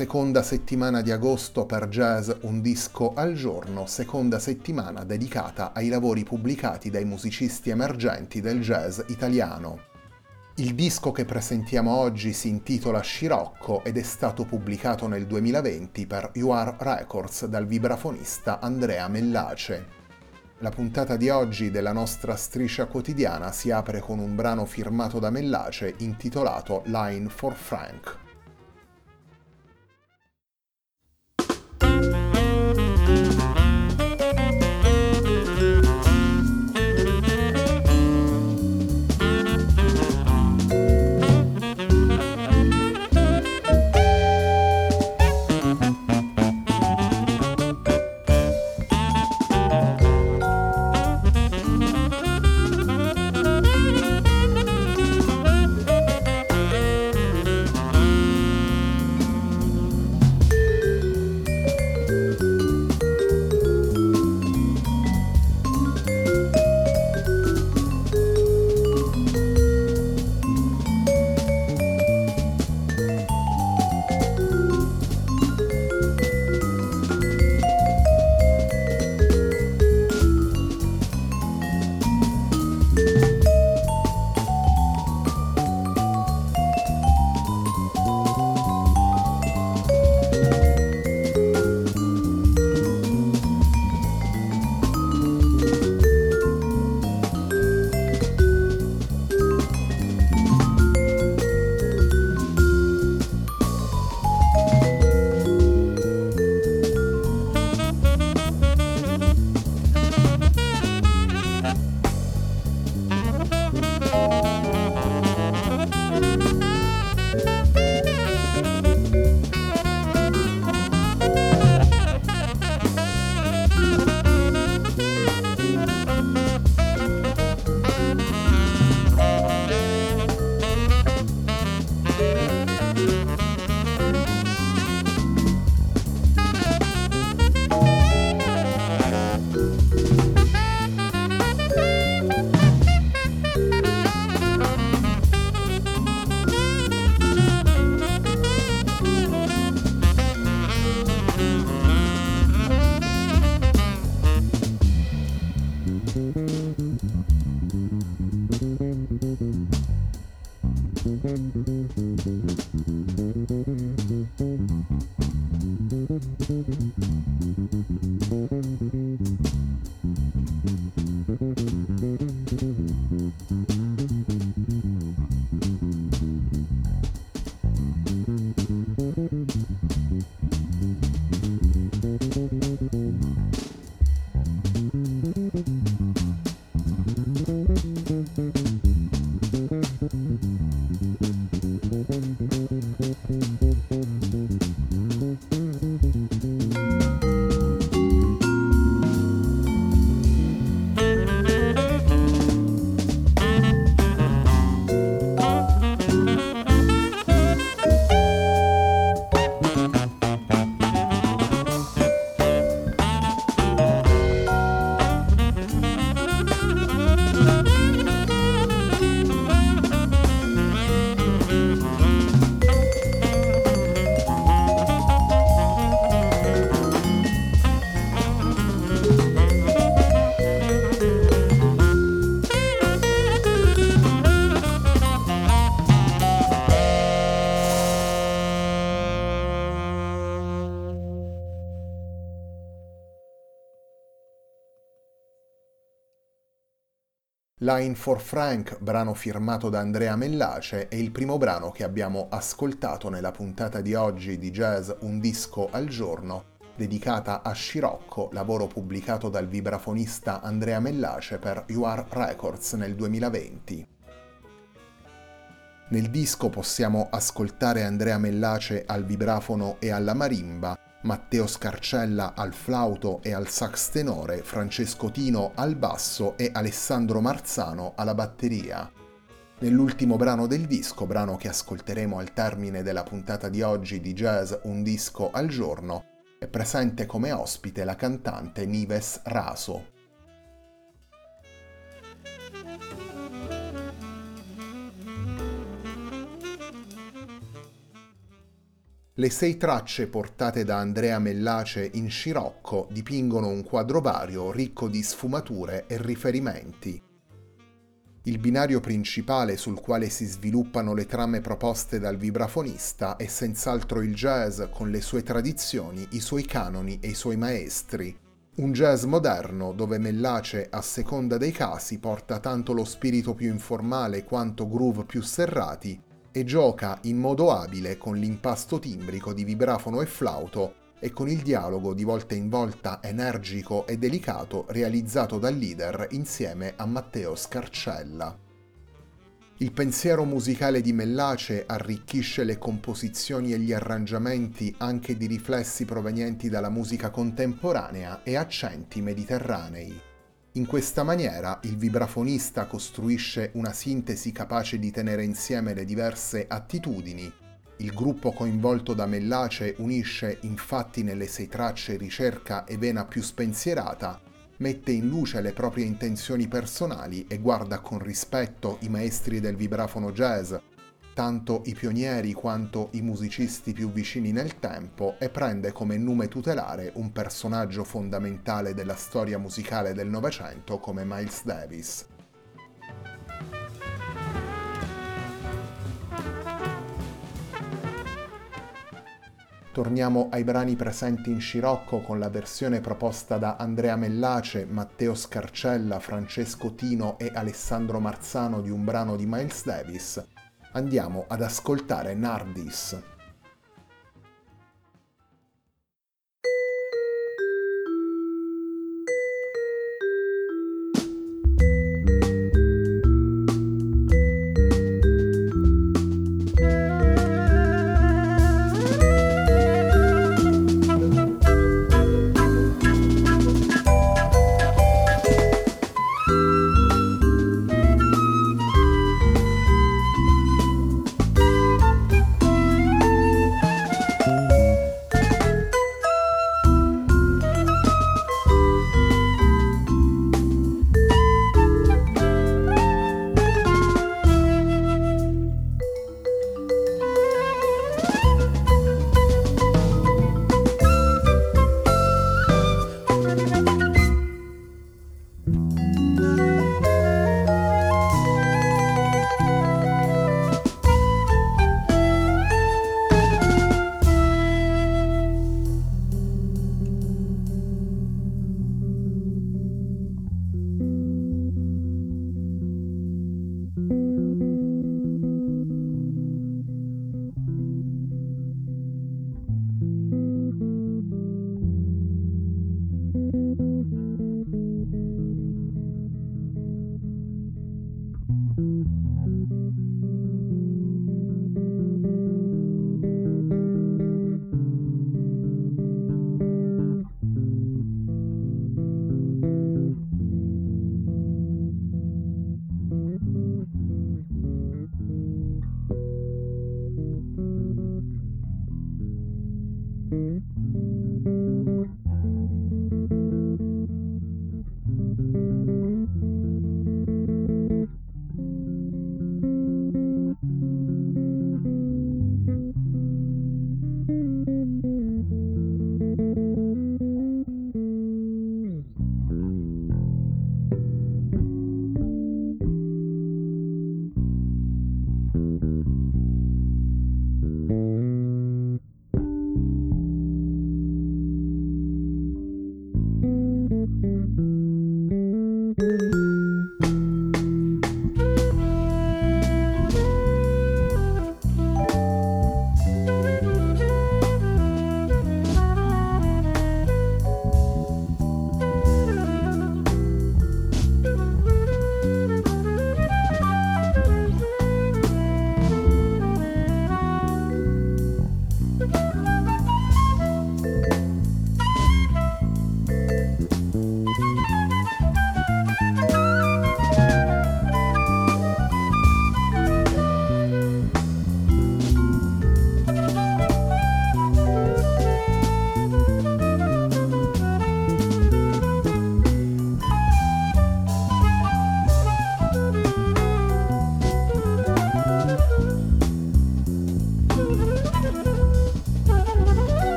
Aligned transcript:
Seconda 0.00 0.42
settimana 0.42 1.02
di 1.02 1.10
agosto 1.10 1.66
per 1.66 1.88
jazz 1.88 2.30
un 2.44 2.62
disco 2.62 3.12
al 3.12 3.34
giorno, 3.34 3.84
seconda 3.84 4.38
settimana 4.38 5.04
dedicata 5.04 5.74
ai 5.74 5.88
lavori 5.88 6.24
pubblicati 6.24 6.88
dai 6.88 7.04
musicisti 7.04 7.68
emergenti 7.68 8.40
del 8.40 8.62
jazz 8.62 8.98
italiano. 9.08 9.78
Il 10.54 10.74
disco 10.74 11.12
che 11.12 11.26
presentiamo 11.26 11.94
oggi 11.94 12.32
si 12.32 12.48
intitola 12.48 13.02
Scirocco 13.02 13.84
ed 13.84 13.98
è 13.98 14.02
stato 14.02 14.46
pubblicato 14.46 15.06
nel 15.06 15.26
2020 15.26 16.06
per 16.06 16.30
UR 16.36 16.76
Records 16.78 17.44
dal 17.44 17.66
vibrafonista 17.66 18.58
Andrea 18.58 19.06
Mellace. 19.06 19.86
La 20.60 20.70
puntata 20.70 21.16
di 21.16 21.28
oggi 21.28 21.70
della 21.70 21.92
nostra 21.92 22.36
striscia 22.36 22.86
quotidiana 22.86 23.52
si 23.52 23.70
apre 23.70 24.00
con 24.00 24.18
un 24.18 24.34
brano 24.34 24.64
firmato 24.64 25.18
da 25.18 25.28
Mellace 25.28 25.92
intitolato 25.98 26.84
Line 26.86 27.28
for 27.28 27.52
Frank. 27.52 28.28
Line 247.72 247.94
for 247.94 248.20
Frank, 248.20 248.80
brano 248.80 249.14
firmato 249.14 249.68
da 249.68 249.78
Andrea 249.78 250.16
Mellace, 250.16 250.88
è 250.88 250.96
il 250.96 251.12
primo 251.12 251.38
brano 251.38 251.70
che 251.70 251.84
abbiamo 251.84 252.26
ascoltato 252.28 253.08
nella 253.08 253.30
puntata 253.30 253.80
di 253.80 253.94
oggi 253.94 254.38
di 254.38 254.50
Jazz 254.50 254.90
Un 255.02 255.20
disco 255.20 255.68
al 255.70 255.86
giorno, 255.86 256.56
dedicata 256.74 257.42
a 257.42 257.52
Scirocco, 257.52 258.28
lavoro 258.32 258.66
pubblicato 258.66 259.28
dal 259.28 259.46
vibrafonista 259.46 260.40
Andrea 260.40 260.80
Mellace 260.80 261.38
per 261.38 261.64
UR 261.68 262.06
Records 262.08 262.72
nel 262.72 262.96
2020. 262.96 263.86
Nel 265.90 266.10
disco 266.10 266.48
possiamo 266.48 267.06
ascoltare 267.08 267.84
Andrea 267.84 268.18
Mellace 268.18 268.82
al 268.84 269.04
vibrafono 269.04 269.76
e 269.78 269.92
alla 269.92 270.14
marimba, 270.14 270.76
Matteo 271.02 271.46
Scarcella 271.46 272.34
al 272.34 272.52
flauto 272.52 273.20
e 273.22 273.32
al 273.32 273.48
sax 273.48 273.88
tenore, 273.88 274.42
Francesco 274.42 275.10
Tino 275.10 275.52
al 275.54 275.74
basso 275.74 276.36
e 276.36 276.50
Alessandro 276.52 277.22
Marzano 277.22 277.94
alla 277.96 278.14
batteria. 278.14 278.90
Nell'ultimo 279.60 280.16
brano 280.16 280.46
del 280.46 280.66
disco, 280.66 281.06
brano 281.06 281.36
che 281.36 281.48
ascolteremo 281.48 282.18
al 282.18 282.34
termine 282.34 282.82
della 282.82 283.02
puntata 283.02 283.48
di 283.48 283.62
oggi 283.62 284.00
di 284.00 284.12
Jazz 284.12 284.52
Un 284.64 284.82
disco 284.82 285.30
al 285.30 285.48
giorno, 285.48 286.04
è 286.38 286.46
presente 286.46 287.06
come 287.06 287.32
ospite 287.32 287.84
la 287.84 287.96
cantante 287.96 288.66
Nives 288.66 289.22
Raso. 289.24 289.98
Le 299.20 299.28
sei 299.28 299.58
tracce 299.58 300.06
portate 300.06 300.64
da 300.64 300.78
Andrea 300.78 301.18
Mellace 301.18 301.90
in 301.92 302.08
scirocco 302.08 302.88
dipingono 302.90 303.48
un 303.48 303.62
quadro 303.64 304.00
vario 304.00 304.50
ricco 304.50 304.88
di 304.88 305.02
sfumature 305.02 305.84
e 305.88 306.00
riferimenti. 306.00 307.02
Il 308.22 308.38
binario 308.38 308.80
principale 308.80 309.58
sul 309.58 309.78
quale 309.78 310.08
si 310.08 310.24
sviluppano 310.24 310.94
le 310.94 311.04
trame 311.04 311.42
proposte 311.42 311.98
dal 311.98 312.16
vibrafonista 312.16 313.16
è 313.16 313.26
senz'altro 313.26 314.00
il 314.00 314.14
jazz 314.14 314.62
con 314.70 314.88
le 314.88 315.02
sue 315.02 315.22
tradizioni, 315.22 316.08
i 316.12 316.20
suoi 316.20 316.46
canoni 316.46 316.98
e 317.02 317.08
i 317.08 317.14
suoi 317.14 317.36
maestri. 317.36 318.18
Un 318.56 318.72
jazz 318.72 319.04
moderno 319.04 319.74
dove 319.74 319.98
Mellace, 319.98 320.66
a 320.70 320.80
seconda 320.80 321.36
dei 321.36 321.52
casi, 321.52 321.98
porta 321.98 322.38
tanto 322.38 322.72
lo 322.72 322.86
spirito 322.86 323.34
più 323.34 323.52
informale 323.52 324.24
quanto 324.24 324.66
groove 324.66 325.04
più 325.04 325.20
serrati 325.20 326.08
e 326.32 326.44
gioca 326.44 326.98
in 327.02 327.18
modo 327.18 327.50
abile 327.50 327.98
con 327.98 328.16
l'impasto 328.16 328.78
timbrico 328.78 329.32
di 329.32 329.44
vibrafono 329.44 330.00
e 330.00 330.06
flauto 330.06 330.74
e 331.00 331.12
con 331.12 331.28
il 331.28 331.40
dialogo 331.40 331.94
di 331.94 332.04
volta 332.04 332.34
in 332.34 332.48
volta 332.48 333.00
energico 333.02 333.86
e 333.86 333.96
delicato 333.96 334.66
realizzato 334.68 335.38
dal 335.38 335.56
leader 335.56 336.08
insieme 336.10 336.74
a 336.76 336.86
Matteo 336.86 337.34
Scarcella. 337.34 338.36
Il 339.58 339.72
pensiero 339.72 340.24
musicale 340.24 340.80
di 340.80 340.92
Mellace 340.92 341.64
arricchisce 341.66 342.44
le 342.44 342.56
composizioni 342.56 343.52
e 343.52 343.58
gli 343.58 343.74
arrangiamenti 343.74 344.74
anche 344.78 345.18
di 345.18 345.26
riflessi 345.26 345.84
provenienti 345.84 346.48
dalla 346.48 346.70
musica 346.70 347.10
contemporanea 347.10 348.22
e 348.22 348.36
accenti 348.36 349.02
mediterranei. 349.02 350.09
In 350.54 350.66
questa 350.66 351.04
maniera 351.04 351.60
il 351.62 351.76
vibrafonista 351.76 352.66
costruisce 352.66 353.50
una 353.54 353.72
sintesi 353.72 354.32
capace 354.32 354.80
di 354.80 354.90
tenere 354.90 355.22
insieme 355.22 355.74
le 355.74 355.84
diverse 355.84 356.46
attitudini. 356.48 357.32
Il 357.76 357.92
gruppo 357.92 358.32
coinvolto 358.32 358.92
da 358.92 359.06
Mellace 359.06 359.76
unisce 359.78 360.38
infatti 360.40 361.04
nelle 361.04 361.28
sei 361.28 361.46
tracce 361.46 361.96
ricerca 361.96 362.64
e 362.64 362.76
vena 362.78 363.04
più 363.04 363.22
spensierata, 363.22 364.20
mette 364.56 364.90
in 364.90 365.08
luce 365.08 365.40
le 365.40 365.52
proprie 365.52 365.84
intenzioni 365.84 366.48
personali 366.48 367.26
e 367.28 367.38
guarda 367.38 367.78
con 367.78 368.00
rispetto 368.00 368.78
i 368.80 368.88
maestri 368.88 369.38
del 369.38 369.54
vibrafono 369.54 370.10
jazz, 370.10 370.52
tanto 371.14 371.62
i 371.66 371.74
pionieri 371.74 372.32
quanto 372.32 372.88
i 372.92 373.02
musicisti 373.02 373.72
più 373.72 373.90
vicini 373.90 374.32
nel 374.32 374.58
tempo 374.58 375.16
e 375.18 375.28
prende 375.28 375.72
come 375.72 375.96
nume 375.96 376.28
tutelare 376.28 376.92
un 376.94 377.12
personaggio 377.12 377.84
fondamentale 377.84 378.74
della 378.74 378.96
storia 378.96 379.38
musicale 379.38 379.92
del 379.92 380.08
Novecento 380.08 380.78
come 380.78 381.04
Miles 381.04 381.44
Davis. 381.44 382.06
Torniamo 389.72 390.28
ai 390.32 390.42
brani 390.42 390.74
presenti 390.74 391.30
in 391.30 391.40
Scirocco 391.40 392.00
con 392.00 392.18
la 392.18 392.28
versione 392.28 392.80
proposta 392.80 393.38
da 393.38 393.54
Andrea 393.56 393.94
Mellace, 393.94 394.66
Matteo 394.68 395.14
Scarcella, 395.14 396.00
Francesco 396.00 396.74
Tino 396.74 397.16
e 397.18 397.30
Alessandro 397.32 398.00
Marzano 398.00 398.60
di 398.60 398.68
un 398.68 398.84
brano 398.84 399.14
di 399.14 399.26
Miles 399.26 399.64
Davis, 399.64 400.22
andiamo 400.72 401.24
ad 401.28 401.42
ascoltare 401.42 402.14
Nardis, 402.14 402.96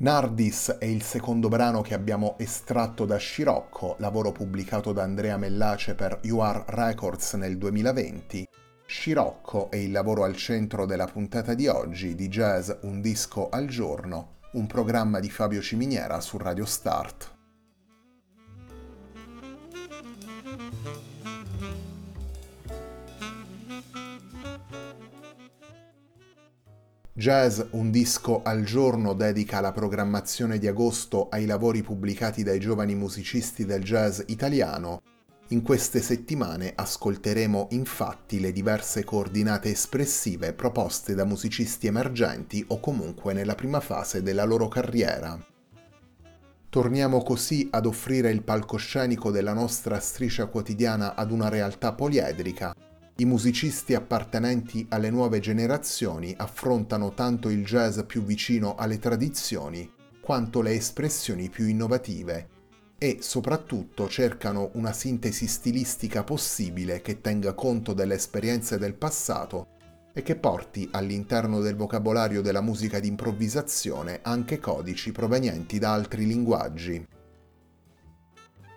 Nardis 0.00 0.76
è 0.78 0.86
il 0.86 1.02
secondo 1.02 1.48
brano 1.48 1.82
che 1.82 1.92
abbiamo 1.92 2.38
estratto 2.38 3.04
da 3.04 3.18
Scirocco, 3.18 3.96
lavoro 3.98 4.32
pubblicato 4.32 4.94
da 4.94 5.02
Andrea 5.02 5.36
Mellace 5.36 5.94
per 5.94 6.20
UR 6.24 6.64
Records 6.68 7.34
nel 7.34 7.58
2020. 7.58 8.48
Scirocco 8.86 9.70
è 9.70 9.76
il 9.76 9.90
lavoro 9.90 10.24
al 10.24 10.36
centro 10.36 10.86
della 10.86 11.04
puntata 11.04 11.52
di 11.52 11.66
oggi 11.66 12.14
di 12.14 12.28
Jazz 12.28 12.70
Un 12.84 13.02
disco 13.02 13.50
al 13.50 13.66
giorno, 13.66 14.38
un 14.52 14.66
programma 14.66 15.20
di 15.20 15.28
Fabio 15.28 15.60
Ciminiera 15.60 16.18
su 16.22 16.38
Radio 16.38 16.64
Start. 16.64 17.36
Jazz 27.20 27.60
Un 27.72 27.90
disco 27.90 28.40
al 28.42 28.64
giorno 28.64 29.12
dedica 29.12 29.60
la 29.60 29.72
programmazione 29.72 30.58
di 30.58 30.66
agosto 30.66 31.28
ai 31.28 31.44
lavori 31.44 31.82
pubblicati 31.82 32.42
dai 32.42 32.58
giovani 32.58 32.94
musicisti 32.94 33.66
del 33.66 33.82
jazz 33.82 34.22
italiano. 34.28 35.02
In 35.48 35.60
queste 35.60 36.00
settimane 36.00 36.72
ascolteremo 36.74 37.66
infatti 37.72 38.40
le 38.40 38.52
diverse 38.52 39.04
coordinate 39.04 39.68
espressive 39.68 40.54
proposte 40.54 41.14
da 41.14 41.26
musicisti 41.26 41.88
emergenti 41.88 42.64
o 42.68 42.80
comunque 42.80 43.34
nella 43.34 43.54
prima 43.54 43.80
fase 43.80 44.22
della 44.22 44.44
loro 44.44 44.68
carriera. 44.68 45.38
Torniamo 46.70 47.22
così 47.22 47.68
ad 47.70 47.84
offrire 47.84 48.30
il 48.30 48.42
palcoscenico 48.42 49.30
della 49.30 49.52
nostra 49.52 50.00
striscia 50.00 50.46
quotidiana 50.46 51.14
ad 51.14 51.32
una 51.32 51.50
realtà 51.50 51.92
poliedrica, 51.92 52.74
i 53.20 53.26
musicisti 53.26 53.94
appartenenti 53.94 54.86
alle 54.88 55.10
nuove 55.10 55.40
generazioni 55.40 56.34
affrontano 56.38 57.12
tanto 57.12 57.50
il 57.50 57.64
jazz 57.64 58.00
più 58.00 58.24
vicino 58.24 58.76
alle 58.76 58.98
tradizioni 58.98 59.92
quanto 60.22 60.62
le 60.62 60.72
espressioni 60.72 61.50
più 61.50 61.66
innovative 61.66 62.48
e 62.96 63.18
soprattutto 63.20 64.08
cercano 64.08 64.70
una 64.74 64.92
sintesi 64.92 65.46
stilistica 65.46 66.24
possibile 66.24 67.02
che 67.02 67.20
tenga 67.20 67.52
conto 67.52 67.92
delle 67.92 68.14
esperienze 68.14 68.78
del 68.78 68.94
passato 68.94 69.66
e 70.14 70.22
che 70.22 70.36
porti 70.36 70.88
all'interno 70.90 71.60
del 71.60 71.76
vocabolario 71.76 72.40
della 72.40 72.62
musica 72.62 73.00
di 73.00 73.08
improvvisazione 73.08 74.20
anche 74.22 74.58
codici 74.58 75.12
provenienti 75.12 75.78
da 75.78 75.92
altri 75.92 76.26
linguaggi. 76.26 77.06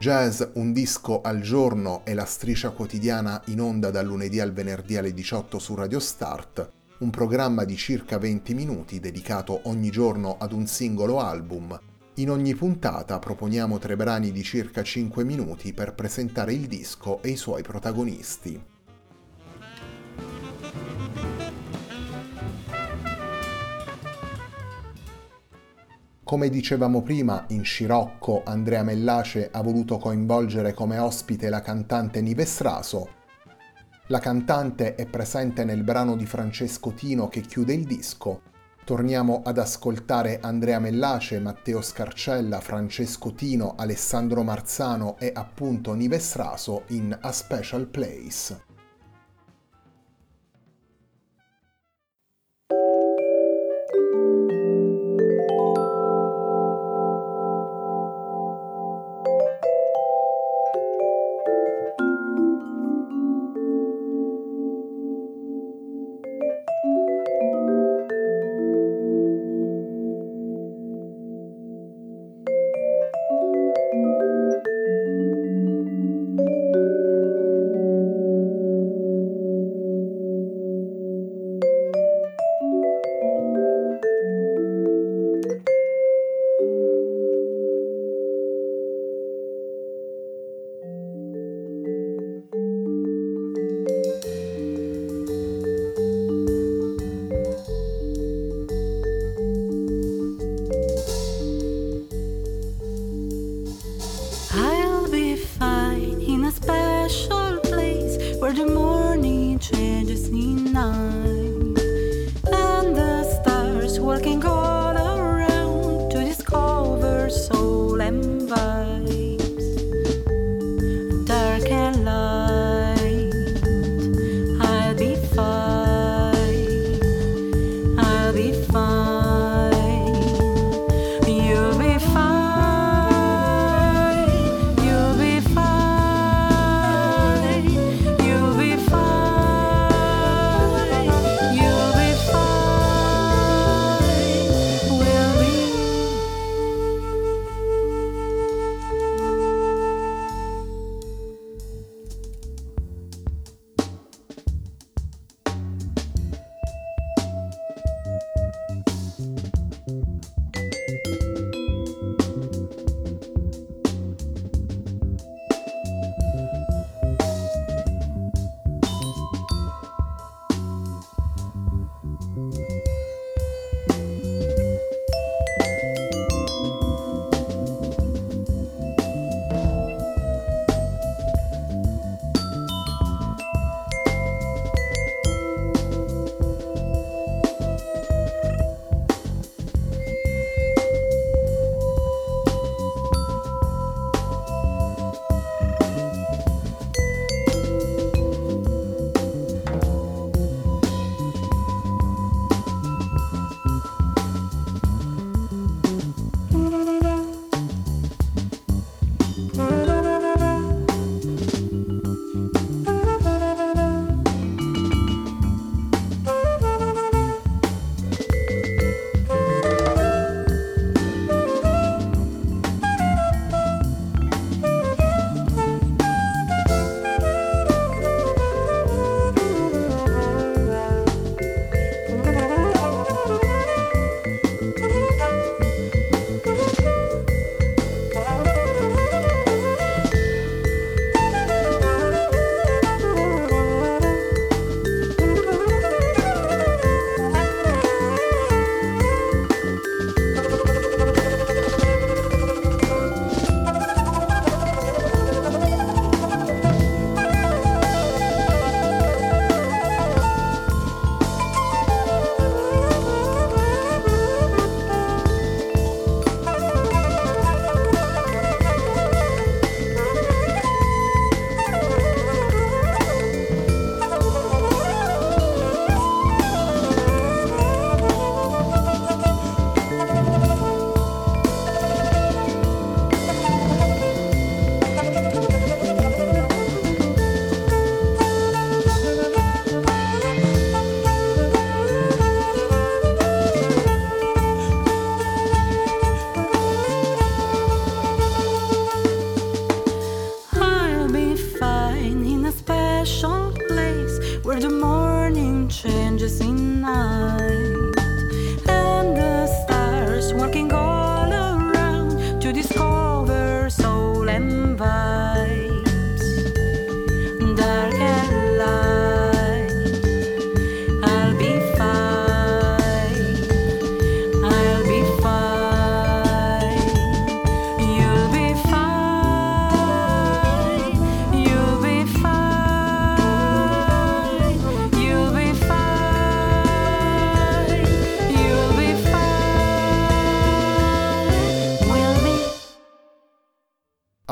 Jazz 0.04 0.44
Un 0.56 0.74
disco 0.74 1.22
al 1.22 1.40
giorno 1.40 2.02
è 2.04 2.14
la 2.14 2.26
striscia 2.26 2.72
quotidiana 2.72 3.42
in 3.46 3.62
onda 3.62 3.90
dal 3.90 4.06
lunedì 4.06 4.42
al 4.42 4.52
venerdì 4.52 4.98
alle 4.98 5.14
18 5.14 5.60
su 5.60 5.76
Radio 5.76 6.02
Start, 6.02 6.70
un 6.98 7.10
programma 7.10 7.64
di 7.64 7.78
circa 7.78 8.18
20 8.18 8.54
minuti 8.54 9.00
dedicato 9.00 9.62
ogni 9.64 9.90
giorno 9.92 10.36
ad 10.38 10.52
un 10.52 10.68
singolo 10.68 11.22
album. 11.22 11.80
In 12.16 12.32
ogni 12.32 12.54
puntata 12.54 13.18
proponiamo 13.18 13.78
tre 13.78 13.96
brani 13.96 14.34
di 14.34 14.44
circa 14.44 14.84
5 14.84 15.24
minuti 15.24 15.72
per 15.72 15.94
presentare 15.94 16.52
il 16.52 16.68
disco 16.68 17.22
e 17.22 17.30
i 17.30 17.38
suoi 17.38 17.62
protagonisti. 17.62 18.73
Come 26.24 26.48
dicevamo 26.48 27.02
prima, 27.02 27.44
in 27.50 27.66
Scirocco 27.66 28.44
Andrea 28.46 28.82
Mellace 28.82 29.50
ha 29.52 29.62
voluto 29.62 29.98
coinvolgere 29.98 30.74
come 30.74 30.98
ospite 30.98 31.50
la 31.50 31.60
cantante 31.60 32.22
Nives 32.22 32.62
Raso. 32.62 33.10
La 34.08 34.20
cantante 34.20 34.96
è 34.96 35.06
presente 35.06 35.66
nel 35.66 35.84
brano 35.84 36.16
di 36.16 36.26
Francesco 36.26 36.92
Tino 36.92 37.28
che 37.28 37.42
chiude 37.42 37.74
il 37.74 37.84
disco. 37.84 38.42
Torniamo 38.86 39.42
ad 39.44 39.58
ascoltare 39.58 40.40
Andrea 40.42 40.80
Mellace, 40.80 41.40
Matteo 41.40 41.82
Scarcella, 41.82 42.62
Francesco 42.62 43.34
Tino, 43.34 43.76
Alessandro 43.78 44.44
Marzano 44.44 45.18
e 45.20 45.30
appunto 45.34 45.94
Nives 45.94 46.36
Raso 46.36 46.84
in 46.88 47.18
A 47.20 47.32
Special 47.34 47.86
Place. 47.88 48.72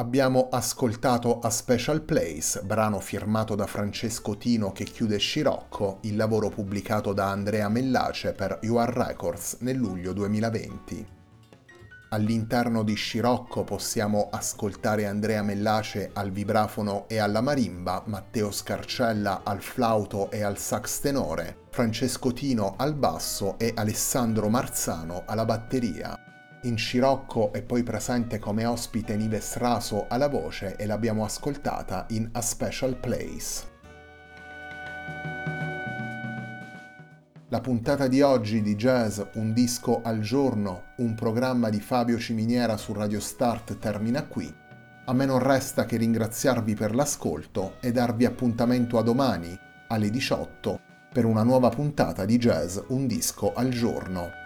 Abbiamo 0.02 0.48
ascoltato 0.50 1.38
A 1.42 1.52
Special 1.52 2.02
Place, 2.02 2.64
brano 2.64 3.00
firmato 3.00 3.54
da 3.54 3.68
Francesco 3.68 4.36
Tino 4.36 4.72
che 4.72 4.84
chiude 4.84 5.20
Scirocco, 5.20 6.00
il 6.02 6.16
lavoro 6.16 6.50
pubblicato 6.50 7.14
da 7.14 7.30
Andrea 7.30 7.70
Mellace 7.70 8.34
per 8.34 8.58
UR 8.64 8.90
Records 8.90 9.58
nel 9.60 9.78
luglio 9.78 10.12
2020. 10.14 11.08
All'interno 12.10 12.82
di 12.82 12.96
Scirocco 12.96 13.64
possiamo 13.64 14.30
ascoltare 14.32 15.06
Andrea 15.06 15.44
Mellace 15.44 16.10
al 16.14 16.32
vibrafono 16.32 17.08
e 17.08 17.20
alla 17.20 17.42
marimba, 17.42 18.02
Matteo 18.08 18.50
Scarcella 18.50 19.42
al 19.44 19.62
flauto 19.62 20.32
e 20.32 20.42
al 20.42 20.58
sax 20.58 21.00
tenore, 21.00 21.58
Francesco 21.70 22.34
Tino 22.34 22.74
al 22.76 22.96
basso 22.96 23.60
e 23.60 23.72
Alessandro 23.76 24.50
Marzano 24.50 25.26
alla 25.28 25.46
batteria. 25.46 26.31
In 26.64 26.78
Scirocco 26.78 27.52
è 27.54 27.64
poi 27.64 27.82
presente 27.82 28.38
come 28.38 28.66
ospite 28.66 29.16
Nives 29.16 29.56
Raso 29.56 30.06
alla 30.08 30.28
voce 30.28 30.76
e 30.76 30.86
l'abbiamo 30.86 31.24
ascoltata 31.24 32.06
in 32.10 32.30
A 32.34 32.42
Special 32.42 32.98
Place. 32.98 33.64
La 37.48 37.62
puntata 37.62 38.06
di 38.06 38.22
oggi 38.22 38.62
di 38.62 38.76
Jazz 38.76 39.20
Un 39.34 39.54
disco 39.54 40.02
al 40.04 40.20
giorno, 40.20 40.94
un 40.98 41.16
programma 41.16 41.70
di 41.70 41.80
Fabio 41.80 42.20
Ciminiera 42.20 42.78
su 42.78 42.94
Radio 42.94 43.20
Start 43.20 43.80
termina 43.80 44.28
qui. 44.28 44.54
A 45.06 45.14
me 45.14 45.26
non 45.26 45.40
resta 45.40 45.86
che 45.86 45.98
ringraziarvi 45.98 46.76
per 46.76 46.94
l'ascolto 46.94 47.78
e 47.82 47.92
darvi 47.92 48.26
appuntamento 48.26 49.00
a 49.00 49.02
domani 49.02 49.58
alle 49.88 50.12
18 50.12 50.80
per 51.12 51.26
una 51.26 51.42
nuova 51.42 51.70
puntata 51.70 52.24
di 52.24 52.38
Jazz 52.38 52.78
Un 52.90 53.08
disco 53.08 53.52
al 53.54 53.70
giorno. 53.70 54.41